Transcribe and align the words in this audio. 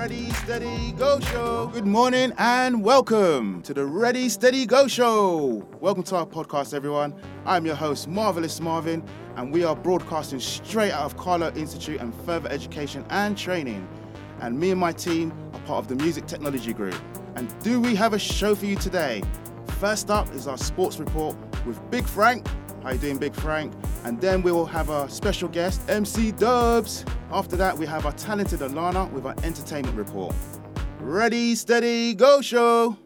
Ready, 0.00 0.30
Steady, 0.30 0.92
Go 0.92 1.20
Show. 1.20 1.66
Good 1.66 1.84
morning 1.84 2.32
and 2.38 2.82
welcome 2.82 3.60
to 3.60 3.74
the 3.74 3.84
Ready, 3.84 4.30
Steady, 4.30 4.64
Go 4.64 4.88
Show. 4.88 5.68
Welcome 5.78 6.04
to 6.04 6.16
our 6.16 6.24
podcast, 6.24 6.72
everyone. 6.72 7.14
I'm 7.44 7.66
your 7.66 7.74
host, 7.74 8.08
Marvelous 8.08 8.62
Marvin, 8.62 9.04
and 9.36 9.52
we 9.52 9.62
are 9.62 9.76
broadcasting 9.76 10.40
straight 10.40 10.92
out 10.92 11.04
of 11.04 11.18
Carlow 11.18 11.52
Institute 11.54 12.00
and 12.00 12.14
Further 12.24 12.48
Education 12.48 13.04
and 13.10 13.36
Training. 13.36 13.86
And 14.40 14.58
me 14.58 14.70
and 14.70 14.80
my 14.80 14.92
team 14.92 15.34
are 15.52 15.60
part 15.60 15.84
of 15.84 15.88
the 15.88 16.02
Music 16.02 16.24
Technology 16.24 16.72
Group. 16.72 16.98
And 17.36 17.54
do 17.62 17.78
we 17.78 17.94
have 17.94 18.14
a 18.14 18.18
show 18.18 18.54
for 18.54 18.64
you 18.64 18.76
today? 18.76 19.22
First 19.80 20.08
up 20.08 20.32
is 20.32 20.48
our 20.48 20.56
sports 20.56 20.98
report 20.98 21.36
with 21.66 21.78
Big 21.90 22.06
Frank. 22.06 22.46
How 22.82 22.92
you 22.92 22.98
doing, 22.98 23.18
Big 23.18 23.34
Frank? 23.34 23.74
And 24.04 24.20
then 24.20 24.42
we 24.42 24.50
will 24.50 24.66
have 24.66 24.90
our 24.90 25.08
special 25.08 25.48
guest, 25.48 25.80
MC 25.88 26.32
Dubs. 26.32 27.04
After 27.30 27.56
that, 27.56 27.76
we 27.76 27.86
have 27.86 28.06
our 28.06 28.12
talented 28.12 28.60
Alana 28.60 29.10
with 29.12 29.26
our 29.26 29.34
entertainment 29.44 29.96
report. 29.96 30.34
Ready, 31.00 31.54
steady, 31.54 32.14
go 32.14 32.40
show! 32.40 32.96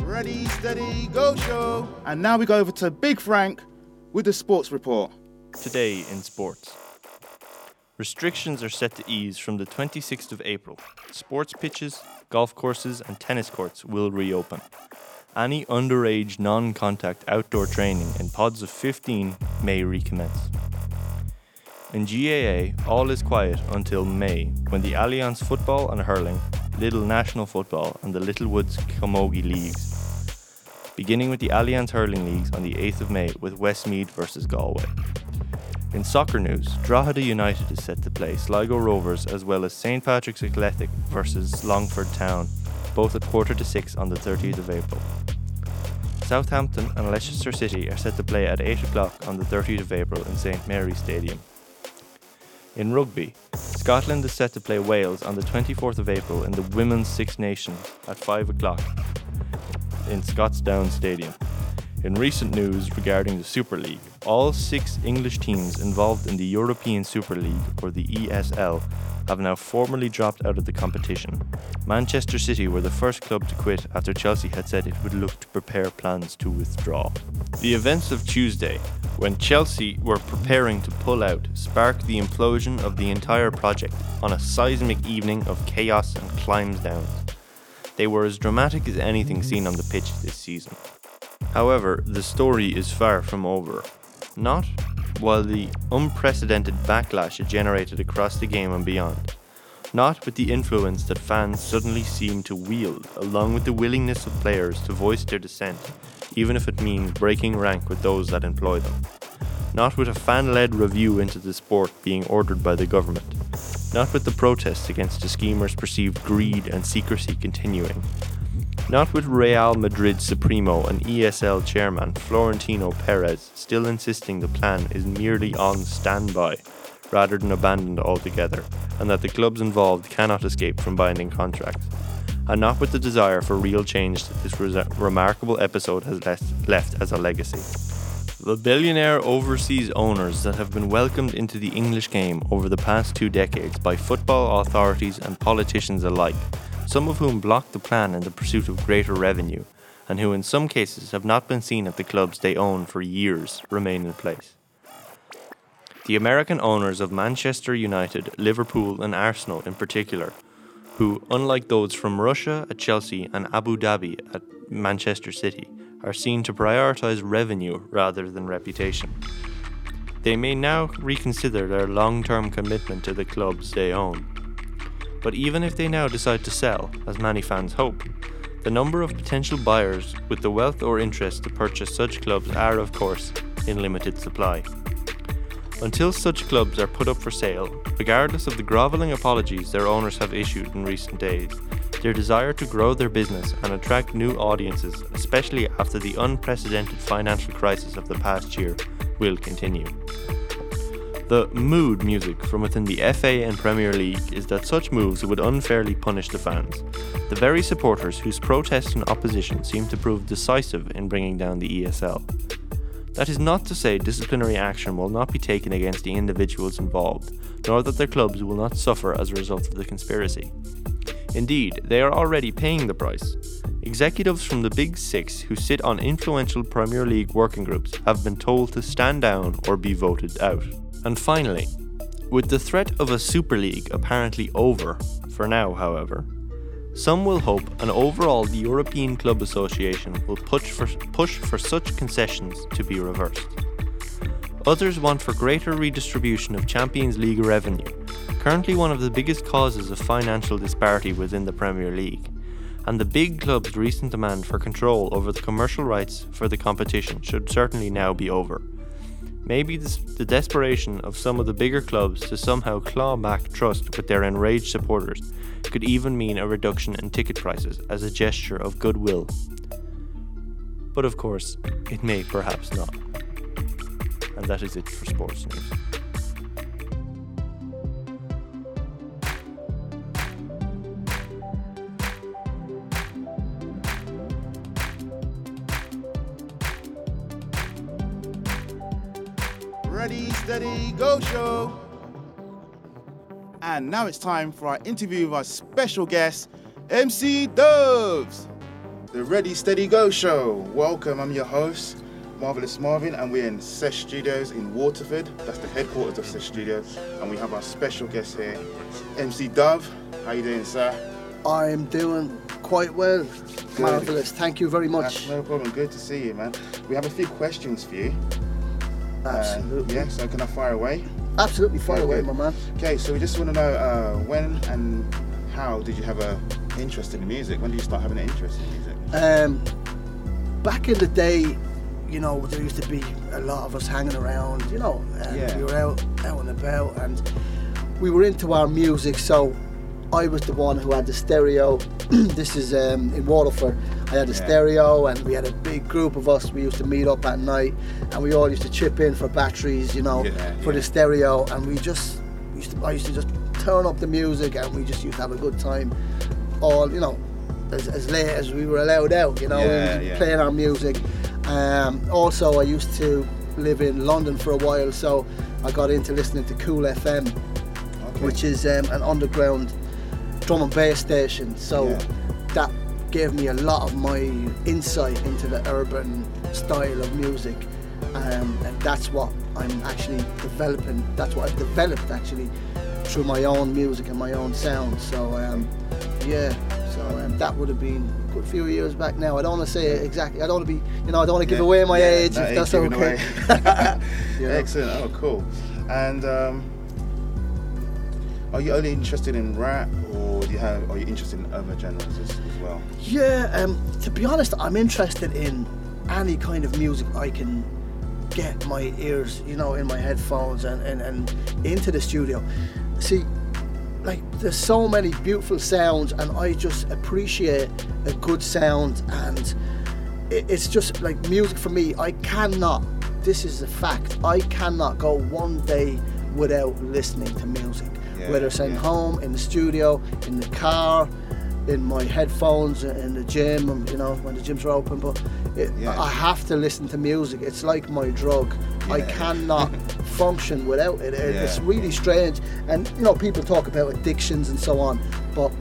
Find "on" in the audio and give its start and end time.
32.52-32.62, 43.96-44.08, 49.26-49.36, 55.24-55.34, 84.22-84.32, 89.66-89.74, 125.54-125.76, 225.82-226.00, 444.80-444.98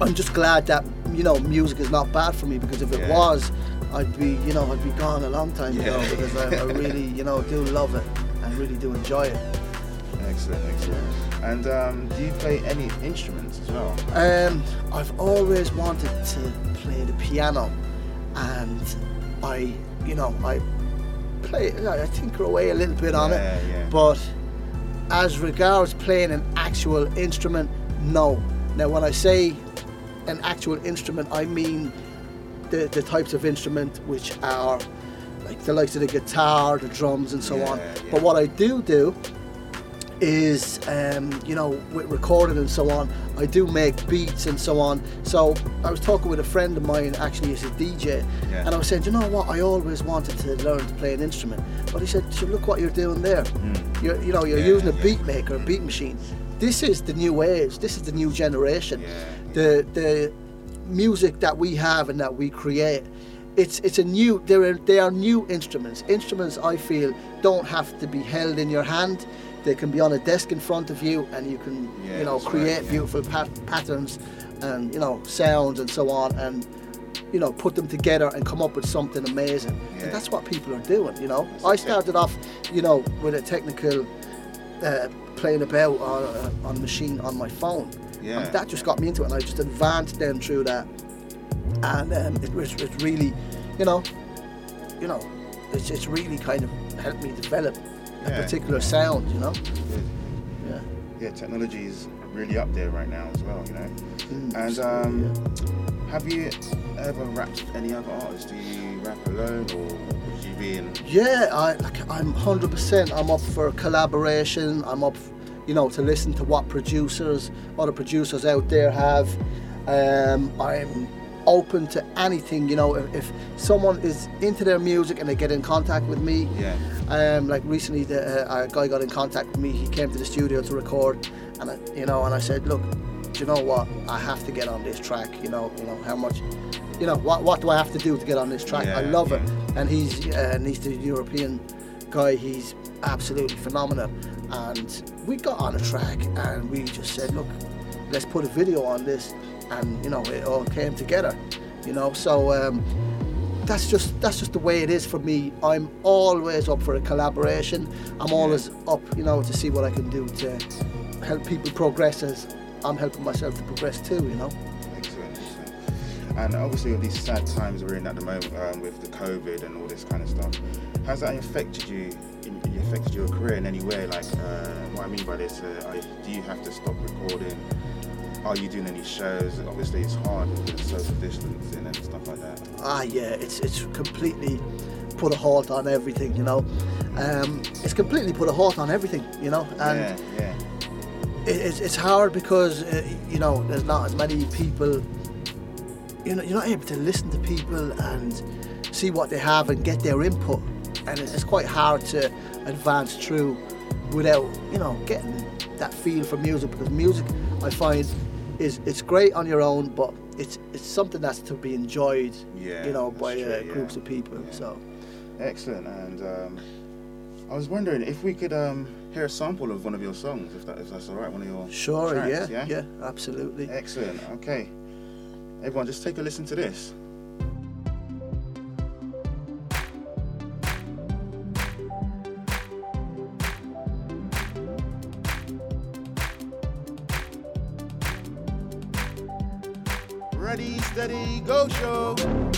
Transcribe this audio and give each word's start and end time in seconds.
I'm 0.00 0.14
just 0.14 0.32
glad 0.32 0.66
that 0.66 0.84
you 1.12 1.22
know 1.24 1.38
music 1.40 1.80
is 1.80 1.90
not 1.90 2.12
bad 2.12 2.34
for 2.34 2.46
me 2.46 2.58
because 2.58 2.82
if 2.82 2.92
it 2.92 3.00
Yeah. 3.00 3.16
was, 3.18 3.50
I'd 3.92 4.16
be 4.18 4.30
you 4.46 4.52
know 4.54 4.70
I'd 4.72 4.82
be 4.84 4.90
gone 4.90 5.24
a 5.24 5.30
long 5.30 5.50
time 5.52 5.78
ago 5.80 5.98
because 6.10 6.36
I, 6.36 6.56
I 6.56 6.62
really 6.64 7.04
you 7.18 7.24
know 7.24 7.40
do 7.42 7.64
love 7.64 7.94
it 7.94 8.04
and 8.42 8.54
really 8.58 8.76
do 8.76 8.92
enjoy 8.94 9.22
it. 9.26 9.38
Excellent, 10.28 10.62
excellent. 10.72 11.04
And 11.46 11.68
um, 11.68 12.08
do 12.08 12.24
you 12.24 12.32
play 12.32 12.58
any 12.64 12.90
instruments 13.06 13.60
as 13.60 13.70
well? 13.70 13.96
Um, 14.14 14.64
I've 14.92 15.18
always 15.20 15.72
wanted 15.72 16.10
to 16.26 16.52
play 16.74 17.04
the 17.04 17.12
piano, 17.14 17.70
and 18.34 18.96
I, 19.44 19.72
you 20.04 20.16
know, 20.16 20.34
I 20.44 20.60
play, 21.44 21.68
I 21.86 22.04
tinker 22.06 22.42
away 22.42 22.70
a 22.70 22.74
little 22.74 22.96
bit 22.96 23.14
on 23.14 23.30
Yeah, 23.30 23.54
it. 23.54 23.68
yeah. 23.68 23.88
But 23.90 24.18
as 25.10 25.38
regards 25.38 25.94
playing 25.94 26.32
an 26.32 26.44
actual 26.56 27.06
instrument, 27.16 27.70
no. 28.02 28.42
Now, 28.74 28.88
when 28.88 29.04
I 29.04 29.12
say 29.12 29.54
an 30.26 30.40
actual 30.42 30.84
instrument, 30.84 31.28
I 31.30 31.44
mean 31.44 31.92
the, 32.70 32.88
the 32.88 33.02
types 33.02 33.34
of 33.34 33.44
instrument 33.44 33.98
which 34.08 34.36
are 34.42 34.80
like 35.44 35.60
the 35.62 35.72
likes 35.72 35.94
of 35.94 36.00
the 36.00 36.08
guitar, 36.08 36.76
the 36.76 36.88
drums, 36.88 37.34
and 37.34 37.42
so 37.42 37.62
on. 37.62 37.78
Yeah, 37.78 37.94
yeah. 37.94 38.02
But 38.10 38.22
what 38.22 38.34
I 38.34 38.46
do 38.46 38.82
do 38.82 39.14
is 40.20 40.80
um, 40.88 41.30
you 41.44 41.54
know 41.54 41.70
with 41.92 42.06
recording 42.06 42.56
and 42.56 42.70
so 42.70 42.90
on 42.90 43.08
I 43.36 43.44
do 43.44 43.66
make 43.66 44.06
beats 44.08 44.46
and 44.46 44.58
so 44.58 44.80
on. 44.80 45.02
So 45.24 45.54
I 45.84 45.90
was 45.90 46.00
talking 46.00 46.30
with 46.30 46.40
a 46.40 46.44
friend 46.44 46.76
of 46.76 46.84
mine 46.84 47.14
actually 47.16 47.48
he's 47.48 47.64
a 47.64 47.70
DJ 47.70 48.24
Yeah. 48.50 48.64
and 48.64 48.74
I 48.74 48.78
was 48.78 48.86
saying 48.86 49.04
you 49.04 49.10
know 49.12 49.28
what? 49.28 49.48
I 49.48 49.60
always 49.60 50.02
wanted 50.02 50.38
to 50.38 50.56
learn 50.64 50.86
to 50.86 50.94
play 50.94 51.12
an 51.12 51.20
instrument. 51.20 51.62
But 51.92 52.00
he 52.00 52.06
said 52.06 52.24
"Sure, 52.32 52.48
look 52.48 52.66
what 52.66 52.80
you're 52.80 52.90
doing 52.90 53.20
there. 53.22 53.44
You're, 54.02 54.20
you 54.22 54.32
know 54.32 54.44
you're. 54.44 54.58
Yeah, 54.58 54.66
using 54.66 54.88
a 54.88 54.92
yeah. 54.92 55.02
beat 55.02 55.20
maker 55.26 55.56
a 55.56 55.58
beat 55.58 55.82
machine. 55.82 56.18
This 56.58 56.82
is 56.82 57.02
the 57.02 57.12
new 57.12 57.42
age. 57.42 57.78
This 57.78 57.96
is 57.96 58.02
the 58.02 58.12
new 58.12 58.32
generation. 58.32 59.04
The 59.52 59.86
the 59.92 60.32
music 60.86 61.40
that 61.40 61.58
we 61.58 61.74
have 61.76 62.08
and 62.08 62.18
that 62.20 62.32
we 62.36 62.48
create 62.48 63.02
it's 63.56 63.80
it's 63.80 63.98
a 63.98 64.04
new 64.04 64.42
there 64.46 64.62
are 64.62 64.74
they 64.74 64.98
are 64.98 65.10
new 65.10 65.46
instruments. 65.48 66.04
Instruments 66.08 66.58
I 66.58 66.76
feel 66.76 67.14
don't 67.42 67.66
have 67.66 67.98
to 67.98 68.06
be 68.06 68.20
held 68.20 68.58
in 68.58 68.70
your 68.70 68.82
hand 68.82 69.26
they 69.66 69.74
can 69.74 69.90
be 69.90 70.00
on 70.00 70.12
a 70.12 70.18
desk 70.18 70.52
in 70.52 70.60
front 70.60 70.88
of 70.90 71.02
you 71.02 71.26
and 71.32 71.50
you 71.50 71.58
can 71.58 71.90
Yeah, 72.04 72.18
you 72.18 72.24
know 72.24 72.38
right, 72.38 72.46
create 72.46 72.84
yeah. 72.84 72.90
beautiful 72.90 73.22
pat- 73.22 73.66
patterns 73.66 74.18
and 74.62 74.94
you 74.94 75.00
know 75.00 75.20
sounds 75.24 75.80
and 75.80 75.90
so 75.90 76.08
on 76.08 76.34
and 76.38 76.66
you 77.32 77.40
know 77.40 77.52
put 77.52 77.74
them 77.74 77.88
together 77.88 78.28
and 78.34 78.46
come 78.46 78.62
up 78.62 78.76
with 78.76 78.86
something 78.86 79.28
amazing 79.28 79.78
Yeah. 79.96 80.04
and 80.04 80.12
that's 80.14 80.30
what 80.30 80.44
people 80.44 80.74
are 80.74 80.80
doing 80.96 81.20
you 81.20 81.28
know 81.28 81.42
That's 81.52 81.64
I 81.64 81.76
started 81.76 82.16
off 82.16 82.32
you 82.72 82.80
know 82.80 82.98
with 83.22 83.34
a 83.34 83.42
technical 83.42 84.06
uh, 84.82 85.08
playing 85.34 85.62
about 85.62 86.00
on 86.00 86.22
a, 86.22 86.52
on 86.68 86.76
a 86.76 86.80
machine 86.80 87.20
on 87.20 87.36
my 87.36 87.48
phone 87.48 87.90
Yeah. 88.22 88.40
and 88.40 88.52
that 88.54 88.68
just 88.68 88.84
got 88.84 89.00
me 89.00 89.08
into 89.08 89.22
it 89.22 89.26
and 89.26 89.34
I 89.34 89.40
just 89.40 89.58
advanced 89.58 90.18
then 90.20 90.40
through 90.40 90.64
that 90.64 90.86
and 91.82 92.12
um, 92.14 92.36
it 92.42 92.52
was 92.54 92.72
it 92.74 93.02
really 93.02 93.32
you 93.78 93.84
know 93.84 94.02
you 95.00 95.08
know 95.08 95.20
it's, 95.72 95.90
it's 95.90 96.06
really 96.06 96.38
kind 96.38 96.62
of 96.62 96.70
helped 97.00 97.22
me 97.24 97.32
develop 97.32 97.76
a 98.26 98.42
particular 98.42 98.80
sound 98.80 99.30
you 99.30 99.40
know 99.40 99.52
yeah 100.68 100.80
Yeah, 101.20 101.30
technology 101.30 101.86
is 101.86 102.08
really 102.32 102.58
up 102.58 102.70
there 102.74 102.90
right 102.90 103.08
now 103.08 103.26
as 103.32 103.42
well, 103.44 103.62
you 103.66 103.72
know. 103.72 103.88
Mm, 104.28 104.54
And 104.54 104.78
um, 104.78 106.08
Have 106.10 106.30
you 106.30 106.50
ever 106.98 107.24
rapped 107.24 107.64
with 107.64 107.74
any 107.74 107.94
other 107.94 108.12
artists? 108.12 108.50
Do 108.50 108.56
you 108.56 108.98
rap 109.00 109.16
alone, 109.26 109.64
or 109.72 109.86
would 109.86 110.44
you 110.44 110.54
be 110.56 110.76
in? 110.76 110.92
Yeah, 111.06 111.48
I 111.52 111.70
I'm 112.10 112.34
100%. 112.34 113.10
I'm 113.18 113.30
up 113.30 113.40
for 113.40 113.72
collaboration. 113.72 114.84
I'm 114.84 115.02
up, 115.02 115.16
you 115.66 115.72
know, 115.72 115.88
to 115.88 116.02
listen 116.02 116.34
to 116.34 116.44
what 116.44 116.68
producers, 116.68 117.50
other 117.78 117.92
producers 117.92 118.44
out 118.44 118.68
there 118.68 118.90
have. 118.90 119.28
Um, 119.88 120.52
I'm 120.60 121.08
open 121.46 121.86
to 121.88 122.04
anything. 122.18 122.68
You 122.68 122.76
know, 122.76 122.94
if, 122.96 123.14
if 123.14 123.32
someone 123.56 123.98
is 124.00 124.28
into 124.40 124.64
their 124.64 124.78
music 124.78 125.18
and 125.20 125.28
they 125.28 125.34
get 125.34 125.50
in 125.52 125.62
contact 125.62 126.06
with 126.06 126.20
me, 126.20 126.48
Yeah. 126.58 126.76
um, 127.08 127.48
like 127.48 127.62
recently, 127.64 128.04
the, 128.04 128.50
uh, 128.50 128.64
a 128.64 128.68
guy 128.68 128.88
got 128.88 129.02
in 129.02 129.10
contact 129.10 129.48
with 129.48 129.58
me. 129.58 129.70
He 129.72 129.88
came 129.88 130.10
to 130.10 130.18
the 130.18 130.24
studio 130.24 130.62
to 130.62 130.74
record, 130.74 131.28
and 131.60 131.70
I, 131.70 131.78
you 131.94 132.06
know, 132.06 132.24
and 132.24 132.34
I 132.34 132.38
said, 132.38 132.66
look, 132.66 132.82
do 133.32 133.40
you 133.40 133.46
know 133.46 133.60
what? 133.60 133.86
I 134.08 134.18
have 134.18 134.44
to 134.46 134.52
get 134.52 134.68
on 134.68 134.82
this 134.82 134.98
track. 134.98 135.28
You 135.42 135.50
know, 135.50 135.70
you 135.78 135.84
know 135.84 135.96
how 136.04 136.16
much, 136.16 136.40
you 137.00 137.06
know, 137.06 137.16
what 137.16 137.42
what 137.42 137.60
do 137.60 137.68
I 137.70 137.76
have 137.76 137.92
to 137.92 137.98
do 137.98 138.16
to 138.18 138.24
get 138.24 138.38
on 138.38 138.48
this 138.48 138.64
track? 138.64 138.86
I 138.86 139.02
Yeah, 139.02 139.10
love 139.10 139.32
it, 139.32 139.42
and 139.76 139.88
he's 139.90 140.26
uh, 140.34 140.58
he's 140.64 140.80
the 140.80 140.94
European 140.94 141.60
guy. 142.10 142.34
He's 142.36 142.74
absolutely 143.02 143.56
phenomenal, 143.56 144.10
and 144.50 145.12
we 145.26 145.36
got 145.36 145.58
on 145.60 145.76
a 145.76 145.80
track, 145.80 146.18
and 146.36 146.70
we 146.70 146.84
just 146.84 147.14
said, 147.14 147.34
look, 147.34 147.46
let's 148.10 148.24
put 148.24 148.44
a 148.44 148.48
video 148.48 148.84
on 148.84 149.04
this, 149.04 149.34
and 149.70 150.02
you 150.04 150.10
know, 150.10 150.22
it 150.22 150.44
all 150.44 150.64
came 150.64 150.94
together. 150.94 151.36
You 151.84 151.92
know, 151.92 152.12
so. 152.12 152.52
Um, 152.52 152.84
that's 153.66 153.90
just 153.90 154.18
that's 154.20 154.38
just 154.38 154.52
the 154.52 154.58
way 154.60 154.82
it 154.82 154.90
is 154.90 155.04
for 155.04 155.18
me. 155.18 155.52
I'm 155.62 155.90
always 156.04 156.68
up 156.68 156.80
for 156.82 156.94
a 156.94 157.00
collaboration. 157.00 157.92
I'm 158.20 158.32
always 158.32 158.70
up, 158.86 159.02
you 159.16 159.24
know, 159.24 159.42
to 159.42 159.52
see 159.52 159.70
what 159.70 159.84
I 159.84 159.90
can 159.90 160.08
do 160.08 160.26
to 160.26 160.58
help 161.24 161.44
people 161.44 161.70
progress 161.72 162.22
as 162.22 162.54
I'm 162.84 162.96
helping 162.96 163.24
myself 163.24 163.56
to 163.56 163.62
progress 163.64 164.00
too. 164.00 164.14
You 164.16 164.36
know. 164.36 164.50
Excellent. 164.96 165.38
And 166.36 166.54
obviously, 166.54 166.94
all 166.94 167.00
these 167.00 167.18
sad 167.18 167.46
times 167.46 167.82
we're 167.82 167.96
in 167.96 168.06
at 168.06 168.14
the 168.14 168.24
moment 168.24 168.52
um, 168.56 168.80
with 168.80 169.00
the 169.00 169.08
COVID 169.08 169.64
and 169.64 169.76
all 169.76 169.88
this 169.88 170.04
kind 170.04 170.22
of 170.22 170.28
stuff, 170.28 170.52
has 171.04 171.20
that 171.20 171.34
affected 171.36 171.88
you? 171.88 172.16
In- 172.76 172.82
affected 172.82 173.14
your 173.14 173.28
career 173.28 173.54
in 173.54 173.66
any 173.66 173.80
way? 173.80 174.06
Like, 174.06 174.24
uh, 174.24 174.66
what 174.94 175.04
I 175.04 175.08
mean 175.08 175.24
by 175.24 175.36
this, 175.36 175.60
uh, 175.60 176.02
do 176.24 176.30
you 176.30 176.42
have 176.42 176.62
to 176.64 176.72
stop 176.72 176.94
recording? 177.02 177.56
Are 178.44 178.56
you 178.56 178.68
doing 178.68 178.86
any 178.86 179.02
shows? 179.02 179.58
Obviously, 179.66 180.02
it's 180.02 180.14
hard 180.26 180.48
with 180.50 180.80
social 180.86 181.14
distancing 181.16 181.84
and 181.86 181.96
stuff 181.96 182.26
like 182.28 182.40
that. 182.40 182.60
Ah, 182.82 183.02
yeah, 183.02 183.22
it's 183.44 183.58
it's 183.60 183.82
completely 183.92 184.60
put 185.16 185.32
a 185.32 185.36
halt 185.36 185.70
on 185.70 185.88
everything. 185.88 186.36
You 186.36 186.44
know, 186.44 186.58
um, 187.16 187.60
it's 187.82 187.94
completely 187.94 188.32
put 188.32 188.48
a 188.48 188.52
halt 188.52 188.78
on 188.78 188.88
everything. 188.90 189.24
You 189.42 189.50
know, 189.50 189.66
and 189.80 189.98
yeah, 189.98 190.16
yeah, 190.38 190.54
it, 191.46 191.56
it's, 191.56 191.80
it's 191.80 191.96
hard 191.96 192.32
because 192.32 192.84
uh, 192.84 193.02
you 193.28 193.40
know 193.40 193.64
there's 193.64 193.82
not 193.84 194.06
as 194.06 194.14
many 194.14 194.44
people 194.46 195.02
you 196.24 196.34
know 196.36 196.42
you're 196.42 196.58
not 196.58 196.68
able 196.68 196.84
to 196.86 196.96
listen 196.96 197.30
to 197.30 197.38
people 197.38 197.92
and 198.02 198.42
see 198.92 199.10
what 199.10 199.28
they 199.30 199.38
have 199.38 199.70
and 199.70 199.84
get 199.84 200.00
their 200.00 200.22
input 200.22 200.60
and 201.06 201.18
it- 201.20 201.32
it's 201.32 201.44
quite 201.44 201.66
hard 201.66 202.00
to 202.04 202.30
advance 202.66 203.16
through 203.16 203.56
without 204.12 204.44
you 204.72 204.78
know 204.78 204.94
getting 205.06 205.34
that 205.78 205.92
feel 205.92 206.22
for 206.24 206.36
music 206.36 206.70
because 206.70 206.90
music 206.90 207.24
I 207.62 207.70
find 207.70 208.06
is 208.58 208.80
it's 208.86 209.02
great 209.02 209.32
on 209.34 209.46
your 209.46 209.60
own 209.60 209.88
but 209.88 210.12
it's 210.38 210.58
it's 210.72 210.84
something 210.86 211.20
that's 211.20 211.38
to 211.40 211.54
be 211.54 211.74
enjoyed 211.74 212.34
Yeah, 212.56 212.84
you 212.86 212.92
know 212.92 213.10
by 213.10 213.34
true, 213.34 213.44
uh, 213.44 213.56
yeah. 213.58 213.72
groups 213.72 213.96
of 213.96 214.04
people 214.04 214.38
Yeah. 214.44 214.50
so 214.52 214.78
excellent. 215.40 215.86
And 215.86 216.20
um, 216.22 216.58
I 217.50 217.54
was 217.54 217.68
wondering 217.68 218.02
if 218.02 218.22
we 218.24 218.34
could 218.34 218.52
um, 218.52 218.86
hear 219.12 219.24
a 219.26 219.28
sample 219.30 219.70
of 219.70 219.84
one 219.84 219.94
of 219.94 220.02
your 220.02 220.14
songs, 220.14 220.54
if, 220.54 220.66
that, 220.66 220.78
if 220.78 220.90
that's 220.90 221.08
all 221.08 221.14
right, 221.16 221.30
one 221.30 221.42
of 221.42 221.48
your 221.48 221.70
sure 221.70 222.10
tracks, 222.12 222.50
yeah 222.50 222.64
yeah 222.66 222.82
absolutely 223.02 223.68
Excellent. 223.70 224.20
Okay. 224.32 224.68
Everyone, 225.62 225.86
just 225.86 226.02
take 226.02 226.18
a 226.18 226.22
listen 226.22 226.44
to 226.46 226.54
this. 226.56 226.92
Go 241.06 241.68
show. 241.68 242.55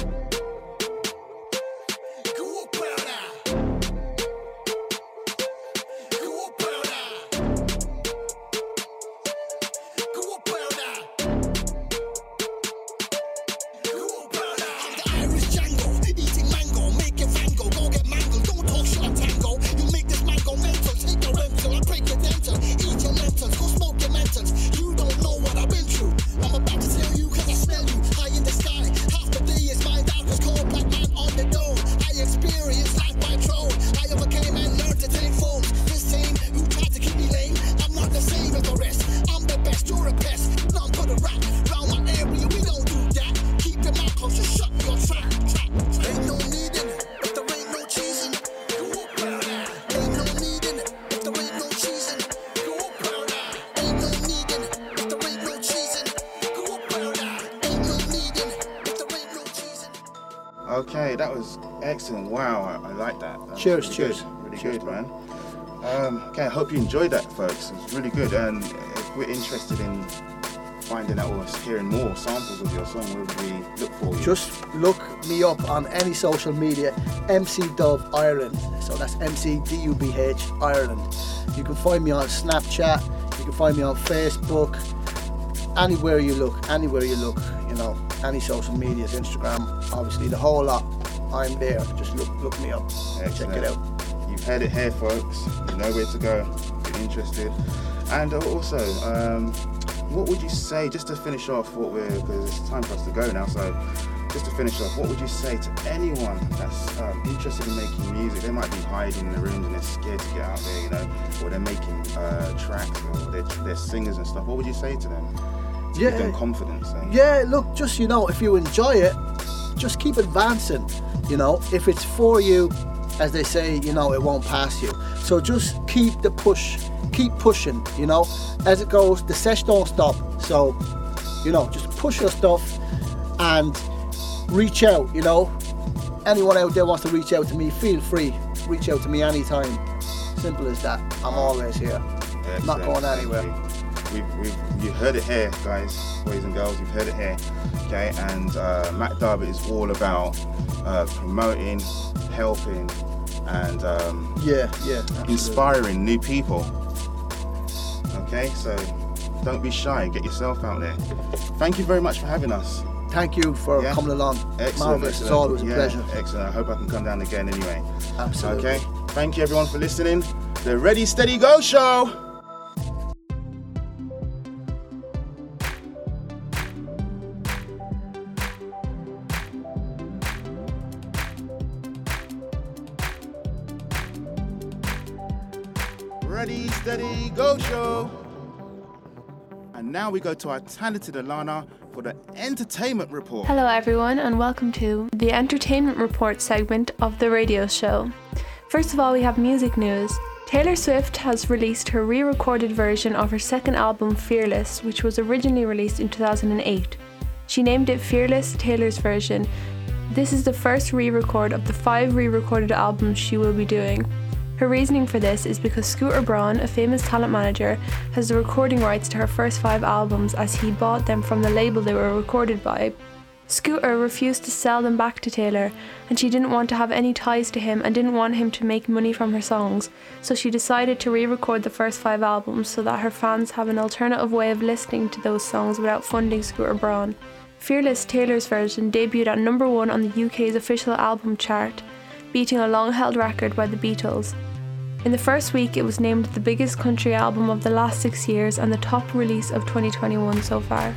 Okay, 60.79 61.17
that 61.17 61.35
was 61.35 61.59
excellent. 61.83 62.31
Wow, 62.31 62.63
I, 62.63 62.91
I 62.91 62.93
like 62.93 63.19
that. 63.19 63.45
That 63.49 63.59
Cheers, 63.59 63.87
really 63.87 63.97
cheers. 63.97 64.23
Good. 64.23 64.45
Really 64.45 64.59
Cheers, 64.59 64.79
good, 64.79 64.87
man. 64.87 65.05
Um, 65.83 66.23
okay, 66.29 66.43
I 66.43 66.49
hope 66.49 66.71
you 66.71 66.79
enjoyed 66.79 67.11
that, 67.11 67.25
folks. 67.33 67.73
It's 67.83 67.93
really 67.95 68.11
good. 68.11 68.33
And 68.33 68.63
if 68.63 69.17
we're 69.17 69.29
interested 69.29 69.81
in 69.81 70.05
finding 70.83 71.19
out 71.19 71.33
or 71.33 71.45
hearing 71.63 71.87
more 71.87 72.15
samples 72.15 72.61
of 72.61 72.73
your 72.73 72.87
song, 72.87 73.03
where 73.13 73.25
would 73.25 73.41
we 73.41 73.83
look 73.83 73.93
for 73.95 74.15
you? 74.15 74.25
Just 74.25 74.73
look 74.77 75.27
me 75.27 75.43
up 75.43 75.69
on 75.69 75.89
any 75.89 76.15
social 76.15 76.53
media, 76.53 76.95
MC 77.29 77.63
Dubh 77.75 78.09
Ireland. 78.15 78.57
So 78.81 78.95
that's 78.95 79.17
MC 79.17 79.61
D 79.65 79.83
U 79.83 79.97
B 79.97 80.15
H 80.17 80.45
Ireland. 80.63 81.13
You 81.57 81.65
can 81.65 81.75
find 81.75 82.05
me 82.05 82.13
on 82.13 82.27
Snapchat. 82.27 83.03
You 83.41 83.45
can 83.47 83.53
find 83.53 83.77
me 83.77 83.83
on 83.83 83.97
Facebook. 83.97 84.79
Anywhere 85.77 86.21
you 86.21 86.35
look, 86.35 86.71
anywhere 86.71 87.05
you 87.05 87.17
look, 87.17 87.39
any 88.25 88.41
social 88.41 88.77
medias, 88.77 89.15
Instagram, 89.15 89.61
obviously 89.93 90.29
the 90.29 90.37
whole 90.37 90.65
lot. 90.65 90.85
I'm 91.33 91.59
there. 91.59 91.81
Just 91.97 92.15
look 92.17 92.29
look 92.43 92.59
me 92.61 92.73
up. 92.73 92.89
Check 93.37 93.51
it 93.51 93.65
out. 93.65 93.79
You've 94.29 94.43
heard 94.45 94.63
it 94.63 94.71
here, 94.71 94.91
folks. 94.91 95.47
You 95.71 95.77
know 95.77 95.93
where 95.93 96.07
to 96.07 96.19
go 96.19 96.57
if 96.85 96.89
you're 96.89 97.03
interested. 97.03 97.53
And 98.11 98.33
also, 98.33 98.79
um, 99.05 99.53
what 100.11 100.29
would 100.29 100.41
you 100.41 100.49
say, 100.49 100.89
just 100.89 101.09
to 101.09 101.17
finish 101.17 101.49
off 101.51 101.75
what 101.75 101.93
we're, 101.93 102.09
because 102.09 102.47
it's 102.47 102.69
time 102.69 102.83
for 102.83 102.95
us 102.95 103.05
to 103.05 103.11
go 103.11 103.31
now, 103.31 103.47
so 103.47 103.77
just 104.33 104.47
to 104.47 104.51
finish 104.53 104.81
off, 104.81 104.97
what 104.97 105.09
would 105.09 105.21
you 105.21 105.29
say 105.29 105.59
to 105.59 105.71
anyone 105.91 106.39
that's 106.53 106.99
um, 107.01 107.23
interested 107.27 107.67
in 107.67 107.77
making 107.77 108.13
music? 108.13 108.41
They 108.41 108.51
might 108.51 108.71
be 108.71 108.79
hiding 108.79 109.27
in 109.27 109.33
the 109.33 109.41
rooms 109.41 109.67
and 109.67 109.75
they're 109.75 109.83
scared 109.83 110.21
to 110.21 110.29
get 110.29 110.41
out 110.41 110.59
there, 110.59 110.83
you 110.83 110.91
know, 110.91 111.11
or 111.43 111.51
they're 111.51 111.61
making 111.61 112.01
uh, 112.17 112.59
tracks 112.59 113.03
or 113.05 113.31
they're, 113.31 113.43
they're 113.65 113.77
singers 113.77 114.17
and 114.17 114.27
stuff. 114.27 114.47
What 114.47 114.57
would 114.57 114.67
you 114.67 114.75
say 114.75 114.97
to 114.97 115.09
them? 115.09 115.27
Give 115.99 116.17
them 116.17 116.31
Yeah. 116.33 116.39
confidence. 116.39 116.89
eh? 116.95 117.05
Yeah, 117.11 117.45
look, 117.47 117.75
just 117.75 117.99
you 117.99 118.07
know, 118.09 118.27
if 118.29 118.41
you 118.41 118.57
enjoy 118.57 118.95
it, 118.95 119.15
just 119.77 119.99
keep 120.01 120.17
advancing. 120.17 120.89
You 121.29 121.37
know, 121.37 121.61
if 121.73 121.89
it's 121.89 122.05
for 122.05 122.41
you, 122.41 122.71
as 123.21 123.33
they 123.33 123.43
say, 123.43 123.77
you 123.79 123.93
know, 123.93 124.13
it 124.13 124.23
won't 124.23 124.45
pass 124.45 124.81
you. 124.83 124.93
So 125.23 125.41
just 125.41 125.77
keep 125.89 126.21
the 126.23 126.31
push, 126.31 126.79
keep 127.13 127.33
pushing. 127.39 127.85
You 127.99 128.07
know, 128.07 128.27
as 128.65 128.81
it 128.81 128.89
goes, 128.89 129.23
the 129.25 129.35
sesh 129.35 129.63
don't 129.65 129.87
stop. 129.89 130.15
So, 130.41 130.75
you 131.45 131.53
know, 131.53 131.69
just 131.71 131.91
push 131.91 132.21
your 132.21 132.31
stuff 132.31 132.63
and 133.39 133.79
reach 134.51 134.83
out. 134.85 135.15
You 135.15 135.23
know, 135.23 135.51
anyone 136.27 136.57
out 136.57 136.75
there 136.75 136.87
wants 136.87 137.03
to 137.05 137.11
reach 137.11 137.33
out 137.33 137.47
to 137.49 137.55
me, 137.55 137.71
feel 137.71 138.01
free. 138.01 138.33
Reach 138.69 138.89
out 138.89 139.03
to 139.03 139.09
me 139.09 139.23
anytime. 139.23 139.79
Simple 140.39 140.67
as 140.69 140.81
that. 140.83 141.01
I'm 141.25 141.35
always 141.35 141.77
here. 141.77 142.01
Not 142.65 142.81
going 142.83 143.05
anywhere. 143.05 143.43
We've, 144.13 144.35
we've, 144.37 144.57
you 144.83 144.93
heard 144.93 145.17
it 145.17 145.25
here, 145.25 145.51
guys, 145.65 145.97
boys 146.25 146.45
and 146.45 146.55
girls. 146.55 146.79
You've 146.79 146.91
heard 146.91 147.09
it 147.09 147.15
here, 147.15 147.37
okay? 147.87 148.13
And 148.31 148.57
uh, 148.57 148.91
Matt 148.95 149.19
Darby 149.19 149.47
is 149.49 149.71
all 149.71 149.91
about 149.91 150.37
uh, 150.85 151.07
promoting, 151.07 151.81
helping, 152.33 152.89
and 153.47 153.83
um, 153.85 154.35
Yeah, 154.43 154.71
yeah. 154.85 154.99
absolutely. 155.01 155.33
inspiring 155.33 156.05
new 156.05 156.19
people. 156.19 156.65
Okay, 158.27 158.49
so 158.55 158.77
don't 159.45 159.63
be 159.63 159.71
shy. 159.71 160.09
Get 160.09 160.25
yourself 160.25 160.63
out 160.65 160.81
there. 160.81 160.95
Thank 161.59 161.79
you 161.79 161.85
very 161.85 162.01
much 162.01 162.21
for 162.21 162.27
having 162.27 162.53
us. 162.53 162.83
thank 163.11 163.39
you 163.39 163.55
for 163.55 163.83
Yeah. 163.83 163.95
coming 163.95 164.11
along. 164.11 164.37
Excellent. 164.61 164.79
Marvelous. 165.01 165.21
It's 165.23 165.31
always 165.31 165.63
a 165.63 165.67
Yeah, 165.67 165.75
pleasure. 165.77 166.05
Excellent. 166.15 166.47
I 166.51 166.53
hope 166.53 166.69
I 166.69 166.75
can 166.75 166.89
come 166.91 167.05
down 167.05 167.23
again 167.23 167.49
anyway. 167.49 167.83
Absolutely. 168.19 168.69
Okay. 168.73 168.85
Thank 169.09 169.39
you 169.39 169.43
everyone 169.43 169.67
for 169.67 169.79
listening. 169.79 170.23
The 170.65 170.77
Ready 170.77 171.07
Steady 171.07 171.39
Go 171.39 171.59
Show. 171.63 172.28
Ready 186.39 186.69
Steady 186.69 187.31
Go 187.31 187.59
Show. 187.59 188.09
And 189.75 189.91
now 189.91 190.09
we 190.09 190.21
go 190.21 190.35
to 190.35 190.51
our 190.51 190.61
talented 190.61 191.17
Alana 191.17 191.67
for 191.93 192.01
the 192.01 192.15
entertainment 192.37 193.11
report. 193.11 193.49
Hello, 193.49 193.67
everyone, 193.67 194.21
and 194.21 194.39
welcome 194.39 194.71
to 194.75 195.09
the 195.17 195.33
Entertainment 195.33 195.99
Report 195.99 196.41
segment 196.41 196.93
of 197.01 197.19
the 197.19 197.29
radio 197.29 197.67
show. 197.67 198.09
First 198.71 198.95
of 198.95 199.01
all, 199.01 199.15
we 199.15 199.23
have 199.23 199.37
music 199.37 199.77
news. 199.77 200.17
Taylor 200.47 200.77
Swift 200.77 201.17
has 201.17 201.51
released 201.51 201.89
her 201.89 202.07
re 202.07 202.23
recorded 202.23 202.71
version 202.71 203.17
of 203.17 203.33
her 203.33 203.41
second 203.41 203.75
album, 203.75 204.15
Fearless, 204.15 204.85
which 204.85 205.03
was 205.03 205.19
originally 205.19 205.65
released 205.65 205.99
in 205.99 206.09
2008. 206.09 206.97
She 207.49 207.65
named 207.65 207.91
it 207.91 207.99
Fearless 207.99 208.55
Taylor's 208.59 208.99
Version. 208.99 209.45
This 210.13 210.33
is 210.33 210.45
the 210.45 210.53
first 210.53 210.93
re 210.93 211.11
record 211.11 211.53
of 211.53 211.67
the 211.67 211.73
five 211.73 212.15
re 212.15 212.29
recorded 212.29 212.71
albums 212.71 213.19
she 213.19 213.37
will 213.37 213.53
be 213.53 213.65
doing. 213.65 214.09
Her 214.59 214.67
reasoning 214.67 215.07
for 215.07 215.21
this 215.21 215.47
is 215.47 215.57
because 215.57 215.87
Scooter 215.87 216.21
Braun, 216.21 216.59
a 216.59 216.67
famous 216.67 217.01
talent 217.03 217.31
manager, 217.31 217.77
has 218.13 218.29
the 218.29 218.35
recording 218.35 218.81
rights 218.81 219.09
to 219.11 219.17
her 219.19 219.29
first 219.29 219.61
five 219.61 219.85
albums 219.85 220.35
as 220.35 220.57
he 220.57 220.73
bought 220.73 221.07
them 221.07 221.23
from 221.23 221.43
the 221.43 221.51
label 221.51 221.81
they 221.81 221.95
were 221.95 222.17
recorded 222.17 222.65
by. 222.65 222.93
Scooter 223.47 223.97
refused 223.97 224.43
to 224.45 224.51
sell 224.51 224.83
them 224.83 224.97
back 224.97 225.21
to 225.21 225.31
Taylor, 225.31 225.71
and 226.11 226.19
she 226.19 226.29
didn't 226.29 226.51
want 226.51 226.69
to 226.71 226.75
have 226.75 226.91
any 226.91 227.15
ties 227.15 227.53
to 227.53 227.61
him 227.61 227.83
and 227.85 227.95
didn't 227.95 228.15
want 228.15 228.35
him 228.35 228.51
to 228.51 228.65
make 228.65 228.89
money 228.89 229.13
from 229.13 229.33
her 229.33 229.41
songs, 229.41 229.91
so 230.23 230.35
she 230.35 230.51
decided 230.51 230.99
to 231.01 231.13
re 231.13 231.25
record 231.25 231.63
the 231.63 231.71
first 231.71 232.01
five 232.01 232.25
albums 232.25 232.67
so 232.67 232.83
that 232.83 232.99
her 232.99 233.13
fans 233.13 233.53
have 233.53 233.69
an 233.69 233.79
alternative 233.79 234.33
way 234.33 234.51
of 234.51 234.61
listening 234.61 235.09
to 235.11 235.21
those 235.21 235.45
songs 235.45 235.79
without 235.79 236.05
funding 236.05 236.43
Scooter 236.43 236.75
Braun. 236.75 237.15
Fearless 237.61 238.05
Taylor's 238.05 238.49
version 238.49 238.91
debuted 238.91 239.29
at 239.29 239.39
number 239.39 239.69
one 239.69 239.89
on 239.89 240.03
the 240.03 240.25
UK's 240.27 240.57
official 240.57 240.95
album 240.95 241.37
chart, 241.37 241.81
beating 242.33 242.59
a 242.59 242.67
long 242.67 242.93
held 242.93 243.15
record 243.15 243.55
by 243.55 243.69
the 243.69 243.77
Beatles. 243.77 244.35
In 245.09 245.13
the 245.13 245.17
first 245.17 245.55
week, 245.55 245.79
it 245.79 245.87
was 245.87 246.01
named 246.01 246.27
the 246.27 246.39
biggest 246.39 246.79
country 246.79 247.15
album 247.15 247.49
of 247.49 247.63
the 247.63 247.71
last 247.71 248.03
six 248.03 248.29
years 248.29 248.59
and 248.59 248.71
the 248.71 248.77
top 248.77 249.15
release 249.15 249.51
of 249.51 249.63
2021 249.63 250.43
so 250.43 250.61
far. 250.61 250.95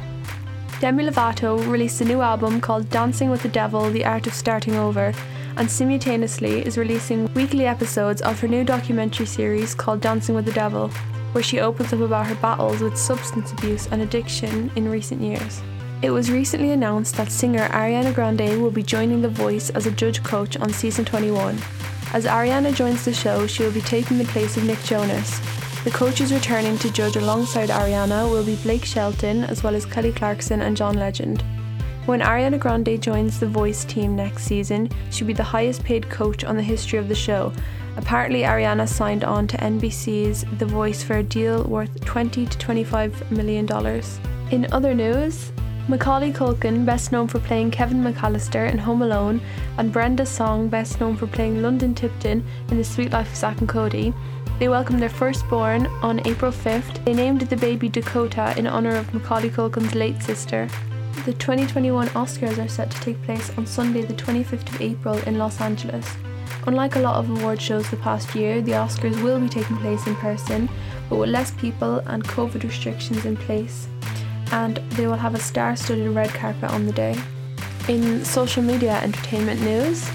Demi 0.82 1.06
Lovato 1.06 1.66
released 1.66 2.02
a 2.02 2.04
new 2.04 2.20
album 2.20 2.60
called 2.60 2.90
Dancing 2.90 3.30
with 3.30 3.42
the 3.42 3.48
Devil 3.48 3.90
The 3.90 4.04
Art 4.04 4.28
of 4.28 4.34
Starting 4.34 4.76
Over, 4.76 5.14
and 5.56 5.72
simultaneously 5.72 6.60
is 6.60 6.78
releasing 6.78 7.34
weekly 7.36 7.66
episodes 7.66 8.22
of 8.22 8.38
her 8.42 8.50
new 8.50 8.66
documentary 8.66 9.26
series 9.26 9.74
called 9.74 10.02
Dancing 10.02 10.36
with 10.36 10.44
the 10.44 10.52
Devil, 10.52 10.90
where 11.32 11.42
she 11.42 11.62
opens 11.62 11.94
up 11.94 12.02
about 12.02 12.28
her 12.28 12.36
battles 12.36 12.82
with 12.82 12.98
substance 12.98 13.54
abuse 13.54 13.88
and 13.94 14.02
addiction 14.02 14.70
in 14.76 14.92
recent 14.92 15.22
years. 15.22 15.62
It 16.02 16.12
was 16.12 16.30
recently 16.30 16.72
announced 16.72 17.16
that 17.16 17.32
singer 17.32 17.66
Ariana 17.70 18.14
Grande 18.14 18.62
will 18.62 18.72
be 18.72 18.84
joining 18.84 19.22
The 19.22 19.30
Voice 19.30 19.70
as 19.70 19.86
a 19.86 19.92
judge 19.92 20.22
coach 20.22 20.58
on 20.58 20.74
season 20.74 21.06
21. 21.06 21.58
As 22.14 22.26
Ariana 22.26 22.76
joins 22.76 23.06
the 23.06 23.14
show, 23.14 23.48
she 23.48 23.64
will 23.64 23.72
be 23.72 23.82
taking 23.82 24.18
the 24.18 24.26
place 24.26 24.58
of 24.58 24.66
Nick 24.66 24.84
Jonas. 24.84 25.40
The 25.86 25.92
coaches 25.92 26.34
returning 26.34 26.78
to 26.80 26.92
judge 26.92 27.16
alongside 27.16 27.70
Ariana 27.70 28.30
will 28.30 28.44
be 28.44 28.58
Blake 28.58 28.84
Shelton, 28.84 29.46
as 29.46 29.64
well 29.64 29.76
as 29.76 29.86
Kelly 29.86 30.12
Clarkson 30.12 30.62
and 30.62 30.76
John 30.76 30.98
Legend. 30.98 31.42
When 32.06 32.20
Ariana 32.20 32.60
Grande 32.60 33.02
joins 33.02 33.40
the 33.40 33.48
Voice 33.48 33.86
team 33.86 34.16
next 34.16 34.44
season, 34.44 34.90
she'll 35.10 35.26
be 35.26 35.34
the 35.34 35.42
highest 35.42 35.86
paid 35.86 36.10
coach 36.10 36.44
on 36.44 36.58
the 36.58 36.64
history 36.64 37.00
of 37.00 37.08
the 37.08 37.16
show. 37.16 37.54
Apparently, 37.96 38.42
Ariana 38.42 38.90
signed 38.90 39.24
on 39.24 39.48
to 39.48 39.58
NBC's 39.58 40.44
The 40.58 40.66
Voice 40.66 41.04
for 41.04 41.18
a 41.18 41.24
deal 41.24 41.64
worth 41.64 42.04
20 42.04 42.46
to 42.46 42.58
25 42.58 43.32
million 43.32 43.66
dollars. 43.66 44.20
In 44.52 44.68
other 44.74 44.94
news, 44.94 45.54
Macaulay 45.92 46.32
Culkin, 46.32 46.86
best 46.86 47.12
known 47.12 47.28
for 47.28 47.40
playing 47.40 47.70
Kevin 47.70 48.02
McAllister 48.02 48.72
in 48.72 48.78
Home 48.78 49.02
Alone, 49.02 49.42
and 49.78 49.92
Brenda 49.92 50.26
Song, 50.26 50.70
best 50.70 51.02
known 51.02 51.18
for 51.18 51.28
playing 51.28 51.62
London 51.62 51.94
Tipton 51.94 52.46
in 52.70 52.78
The 52.78 52.84
Sweet 52.86 53.12
Life 53.12 53.30
of 53.30 53.36
Zack 53.36 53.60
and 53.60 53.68
Cody, 53.68 54.14
they 54.58 54.70
welcomed 54.70 55.02
their 55.02 55.10
firstborn 55.10 55.88
on 56.02 56.26
April 56.26 56.50
5th. 56.50 57.04
They 57.04 57.14
named 57.14 57.42
the 57.42 57.58
baby 57.58 57.90
Dakota 57.90 58.54
in 58.58 58.68
honour 58.68 58.96
of 58.96 59.14
Macaulay 59.14 59.50
Culkin's 59.50 59.94
late 59.94 60.24
sister. 60.24 60.70
The 61.26 61.34
2021 61.34 62.08
Oscars 62.10 62.64
are 62.64 62.70
set 62.70 62.90
to 62.90 63.02
take 63.02 63.22
place 63.24 63.52
on 63.58 63.66
Sunday, 63.66 64.04
the 64.04 64.14
25th 64.14 64.74
of 64.74 64.82
April 64.82 65.18
in 65.28 65.38
Los 65.38 65.60
Angeles. 65.60 66.10
Unlike 66.68 66.96
a 66.96 67.00
lot 67.00 67.18
of 67.18 67.30
award 67.30 67.60
shows 67.60 67.90
the 67.90 67.98
past 67.98 68.34
year, 68.34 68.62
the 68.62 68.72
Oscars 68.72 69.22
will 69.22 69.42
be 69.42 69.50
taking 69.50 69.76
place 69.76 70.08
in 70.08 70.16
person, 70.16 70.70
but 71.10 71.18
with 71.18 71.32
less 71.32 71.52
people 71.52 71.98
and 72.06 72.24
COVID 72.24 72.64
restrictions 72.64 73.26
in 73.26 73.36
place 73.36 73.90
and 74.52 74.78
they 74.92 75.08
will 75.08 75.16
have 75.16 75.36
a 75.36 75.40
star 75.40 75.76
studded 75.76 76.10
red 76.10 76.30
carpet 76.30 76.72
on 76.72 76.86
the 76.86 76.92
day. 76.92 77.16
In 77.88 78.24
social 78.24 78.62
media 78.64 79.00
entertainment 79.02 79.62
news, 79.62 80.10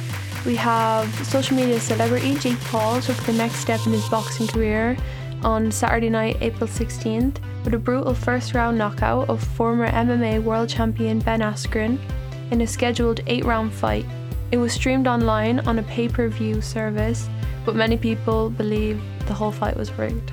we 0.45 0.55
have 0.57 1.13
social 1.27 1.57
media 1.57 1.81
celebrity 1.81 2.35
Jake 2.37 2.61
Paul 2.61 3.01
took 3.01 3.17
the 3.25 3.33
next 3.33 3.57
step 3.57 3.85
in 3.87 3.93
his 3.93 4.09
boxing 4.09 4.47
career 4.47 4.97
on 5.43 5.71
Saturday 5.73 6.09
night, 6.09 6.39
April 6.41 6.69
16th, 6.69 7.39
with 7.65 7.75
a 7.75 7.79
brutal 7.79 8.15
first 8.15 8.55
round 8.55 8.79
knockout 8.79 9.29
of 9.29 9.43
former 9.43 9.89
MMA 9.89 10.43
world 10.43 10.69
champion 10.69 11.19
Ben 11.19 11.41
Askren 11.41 11.99
in 12.53 12.61
a 12.61 12.67
scheduled 12.67 13.21
eight 13.27 13.45
round 13.45 13.73
fight. 13.73 14.07
It 14.53 14.59
was 14.59 14.73
streamed 14.73 15.09
online 15.09 15.59
on 15.61 15.81
a 15.81 15.83
pay 15.83 16.09
per 16.09 16.29
view 16.29 16.61
service, 16.61 17.29
but 17.65 17.75
many 17.75 17.97
people 17.97 18.51
believe 18.51 19.03
the 19.27 19.35
whole 19.35 19.51
fight 19.51 19.77
was 19.77 19.91
rigged. 19.99 20.33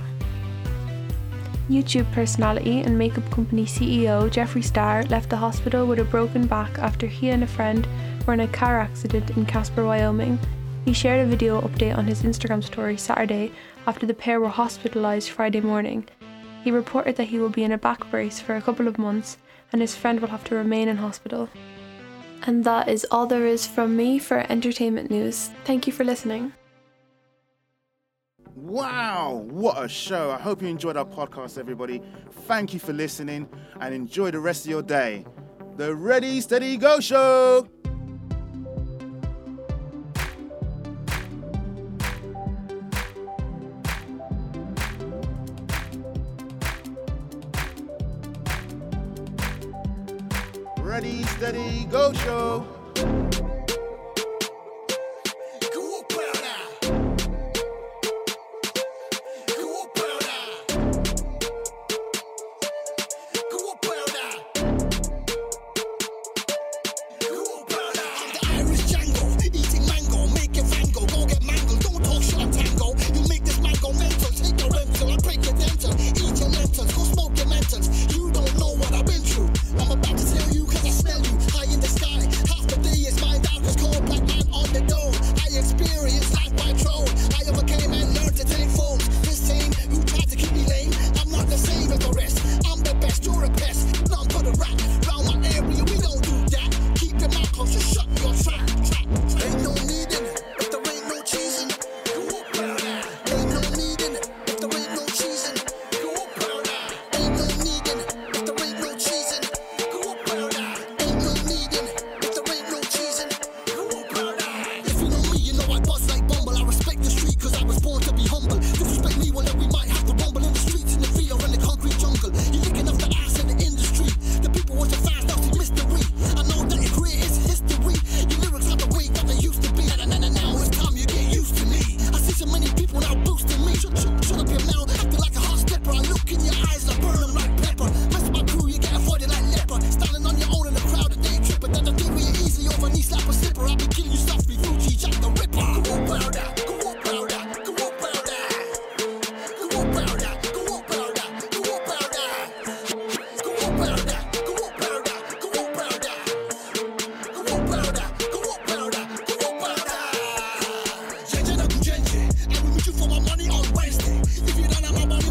YouTube 1.70 2.12
personality 2.12 2.82
and 2.82 2.98
makeup 2.98 3.30
company 3.32 3.66
CEO 3.66 4.30
Jeffree 4.30 4.64
Star 4.64 5.04
left 5.04 5.30
the 5.30 5.38
hospital 5.38 5.88
with 5.88 6.00
a 6.00 6.04
broken 6.04 6.46
back 6.46 6.78
after 6.80 7.08
he 7.08 7.30
and 7.30 7.44
a 7.44 7.48
friend 7.48 7.88
were 8.26 8.34
in 8.34 8.42
a 8.42 8.48
car 8.48 8.80
accident 8.80 9.30
in 9.38 9.46
Casper, 9.46 9.86
Wyoming. 9.86 10.38
He 10.86 10.94
shared 10.94 11.26
a 11.26 11.30
video 11.30 11.62
update 11.62 11.98
on 11.98 12.06
his 12.06 12.24
Instagram 12.24 12.64
story 12.64 12.98
Saturday 12.98 13.54
after 13.88 14.06
the 14.06 14.14
pair 14.14 14.40
were 14.40 14.50
hospitalized 14.50 15.30
Friday 15.30 15.62
morning. 15.62 16.08
He 16.64 16.72
reported 16.72 17.16
that 17.16 17.30
he 17.30 17.40
will 17.40 17.50
be 17.50 17.64
in 17.64 17.72
a 17.72 17.78
back 17.78 18.10
brace 18.12 18.40
for 18.40 18.56
a 18.56 18.62
couple 18.62 18.88
of 18.88 18.98
months 18.98 19.38
and 19.72 19.82
his 19.82 19.96
friend 19.96 20.20
will 20.20 20.30
have 20.30 20.44
to 20.46 20.56
remain 20.56 20.88
in 20.88 20.98
hospital. 20.98 21.50
And 22.46 22.66
that 22.66 22.90
is 22.90 23.06
all 23.10 23.26
there 23.26 23.46
is 23.46 23.66
from 23.66 23.96
me 23.96 24.20
for 24.20 24.46
entertainment 24.52 25.10
news. 25.10 25.50
Thank 25.64 25.88
you 25.88 25.94
for 25.94 26.04
listening. 26.04 26.54
Wow, 28.64 29.46
what 29.50 29.84
a 29.84 29.90
show. 29.90 30.32
I 30.32 30.38
hope 30.38 30.62
you 30.62 30.70
enjoyed 30.70 30.96
our 30.96 31.04
podcast, 31.04 31.58
everybody. 31.58 32.02
Thank 32.48 32.74
you 32.74 32.80
for 32.80 32.94
listening 32.94 33.50
and 33.82 33.94
enjoy 33.94 34.32
the 34.32 34.40
rest 34.40 34.64
of 34.64 34.72
your 34.72 34.82
day. 34.82 35.26
The 35.76 35.94
Ready, 35.94 36.40
Steady, 36.40 36.78
Go 36.78 37.02
Show! 37.02 37.68
Ready, 50.80 51.24
Steady, 51.24 51.84
Go 51.92 52.14
Show! 52.14 52.73
for 163.04 163.10
my 163.10 163.20
money 163.20 163.50
on 163.50 163.66
Wednesday. 163.74 164.20
If 164.22 164.58
you 164.58 164.68
don't 164.68 164.84
have 164.84 165.08
my 165.08 165.23